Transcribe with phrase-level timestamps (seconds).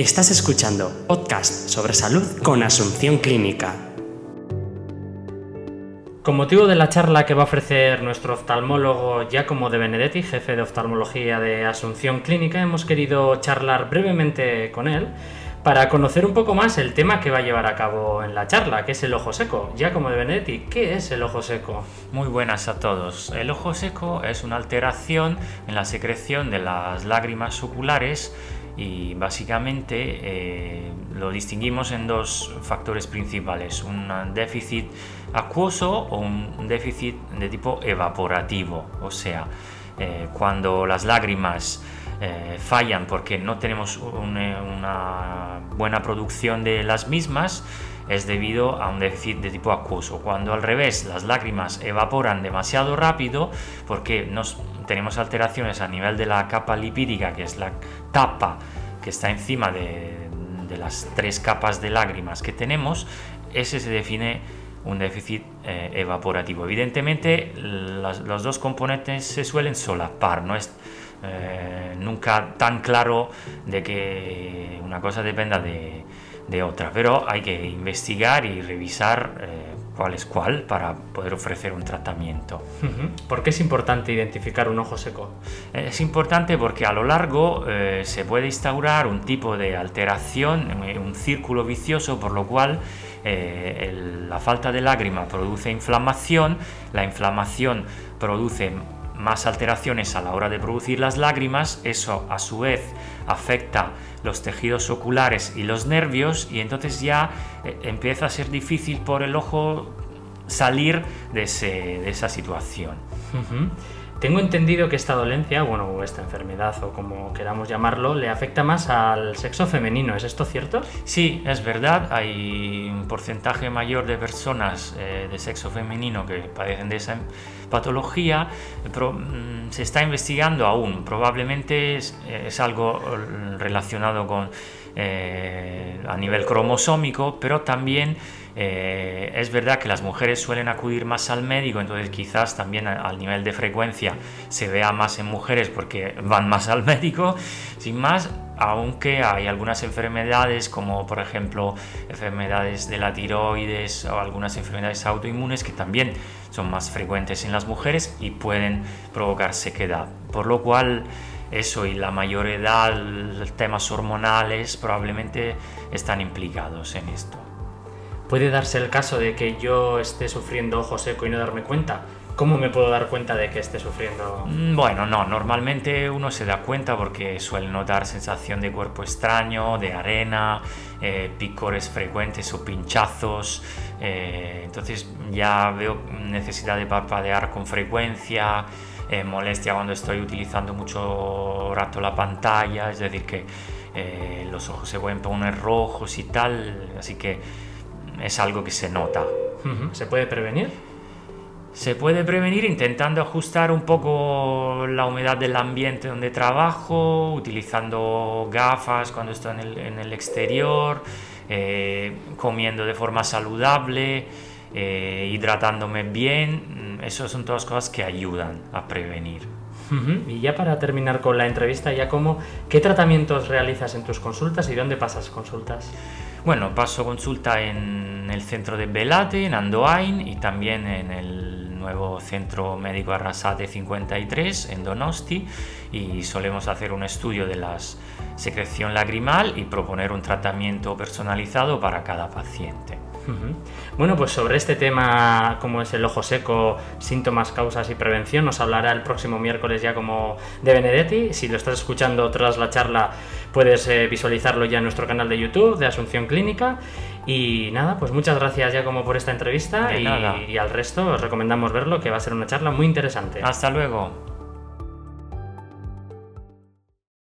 [0.00, 3.74] Estás escuchando podcast sobre salud con Asunción Clínica.
[6.22, 10.56] Con motivo de la charla que va a ofrecer nuestro oftalmólogo Giacomo de Benedetti, jefe
[10.56, 15.08] de oftalmología de Asunción Clínica, hemos querido charlar brevemente con él
[15.62, 18.46] para conocer un poco más el tema que va a llevar a cabo en la
[18.46, 19.70] charla, que es el ojo seco.
[19.76, 21.84] Giacomo de Benedetti, ¿qué es el ojo seco?
[22.12, 23.30] Muy buenas a todos.
[23.32, 25.36] El ojo seco es una alteración
[25.68, 28.34] en la secreción de las lágrimas oculares
[28.80, 34.86] y básicamente eh, lo distinguimos en dos factores principales, un déficit
[35.34, 39.46] acuoso o un déficit de tipo evaporativo, o sea,
[39.98, 41.82] eh, cuando las lágrimas
[42.22, 47.62] eh, fallan porque no tenemos una buena producción de las mismas,
[48.10, 50.20] es debido a un déficit de tipo acuoso.
[50.20, 53.52] Cuando al revés las lágrimas evaporan demasiado rápido
[53.86, 57.70] porque nos tenemos alteraciones a nivel de la capa lipídica, que es la
[58.10, 58.58] tapa
[59.00, 60.28] que está encima de,
[60.76, 63.06] las tres capas de lágrimas que tenemos,
[63.52, 64.40] ese se define
[64.84, 66.64] un déficit eh, evaporativo.
[66.64, 70.72] Evidentemente, los dos componentes se suelen solapar, no es
[71.22, 73.30] eh, nunca tan claro
[73.66, 76.04] de que una cosa dependa de,
[76.62, 79.38] otra, pero hay que investigar y revisar.
[79.40, 79.70] Eh,
[80.00, 82.62] cuál es cuál para poder ofrecer un tratamiento.
[83.28, 85.28] ¿Por qué es importante identificar un ojo seco?
[85.74, 90.70] Es importante porque a lo largo eh, se puede instaurar un tipo de alteración,
[91.04, 92.78] un círculo vicioso, por lo cual
[93.24, 96.56] eh, la falta de lágrima produce inflamación,
[96.94, 97.84] la inflamación
[98.18, 98.72] produce
[99.20, 102.82] más alteraciones a la hora de producir las lágrimas, eso a su vez
[103.26, 103.90] afecta
[104.24, 107.30] los tejidos oculares y los nervios y entonces ya
[107.64, 109.90] eh, empieza a ser difícil por el ojo
[110.46, 112.96] salir de, esa situación.
[114.20, 118.62] Tengo entendido que esta dolencia, bueno, o esta enfermedad o como queramos llamarlo, le afecta
[118.62, 120.14] más al sexo femenino.
[120.14, 120.82] ¿Es esto cierto?
[121.04, 122.12] Sí, es verdad.
[122.12, 127.16] Hay un porcentaje mayor de personas eh, de sexo femenino que padecen de esa
[127.70, 128.48] patología,
[128.92, 131.02] pero mm, se está investigando aún.
[131.02, 133.00] Probablemente es, algo
[133.56, 134.50] relacionado con
[134.96, 138.18] eh, a nivel cromosómico, pero también
[138.62, 143.16] eh, es verdad que las mujeres suelen acudir más al médico, entonces quizás también al
[143.16, 144.16] nivel de frecuencia
[144.50, 147.36] se vea más en mujeres porque van más al médico,
[147.78, 148.28] sin más,
[148.58, 151.74] aunque hay algunas enfermedades como por ejemplo
[152.10, 156.12] enfermedades de la tiroides o algunas enfermedades autoinmunes que también
[156.50, 158.82] son más frecuentes en las mujeres y pueden
[159.14, 161.04] provocar sequedad, por lo cual
[161.50, 162.92] eso y la mayor edad,
[163.56, 165.56] temas hormonales probablemente
[165.92, 167.49] están implicados en esto.
[168.30, 172.02] ¿Puede darse el caso de que yo esté sufriendo ojo seco y no darme cuenta?
[172.36, 174.46] ¿Cómo me puedo dar cuenta de que esté sufriendo?
[174.46, 179.78] Mm, bueno, no, normalmente uno se da cuenta porque suele notar sensación de cuerpo extraño,
[179.78, 180.62] de arena,
[181.02, 183.64] eh, picores frecuentes o pinchazos.
[184.00, 188.64] Eh, entonces ya veo necesidad de parpadear con frecuencia,
[189.10, 193.44] eh, molestia cuando estoy utilizando mucho rato la pantalla, es decir, que
[194.52, 196.92] los ojos se pueden poner rojos y tal.
[196.96, 197.40] Así que
[198.22, 199.24] es algo que se nota.
[199.92, 200.70] ¿Se puede prevenir?
[201.72, 209.12] Se puede prevenir intentando ajustar un poco la humedad del ambiente donde trabajo, utilizando gafas
[209.12, 211.04] cuando estoy en el, exterior,
[211.48, 214.26] eh, comiendo de forma saludable,
[214.74, 216.98] eh, hidratándome bien.
[217.04, 219.42] Esas son todas cosas que ayudan a prevenir.
[220.28, 222.38] Y ya para terminar con la entrevista, ya como,
[222.68, 225.90] ¿qué tratamientos realizas en tus consultas y dónde pasas consultas?
[226.42, 232.18] Bueno, paso consulta en el centro de Belate, en Andoain y también en el nuevo
[232.18, 235.46] centro médico Arrasate 53 en Donosti
[235.92, 237.76] y solemos hacer un estudio de la
[238.36, 243.09] secreción lagrimal y proponer un tratamiento personalizado para cada paciente.
[243.96, 248.60] Bueno, pues sobre este tema, como es el ojo seco, síntomas, causas y prevención, nos
[248.60, 251.32] hablará el próximo miércoles ya como de Benedetti.
[251.32, 253.10] Si lo estás escuchando tras la charla,
[253.52, 256.78] puedes eh, visualizarlo ya en nuestro canal de YouTube de Asunción Clínica.
[257.26, 261.20] Y nada, pues muchas gracias ya como por esta entrevista y, y al resto os
[261.20, 263.40] recomendamos verlo, que va a ser una charla muy interesante.
[263.42, 264.29] Hasta luego.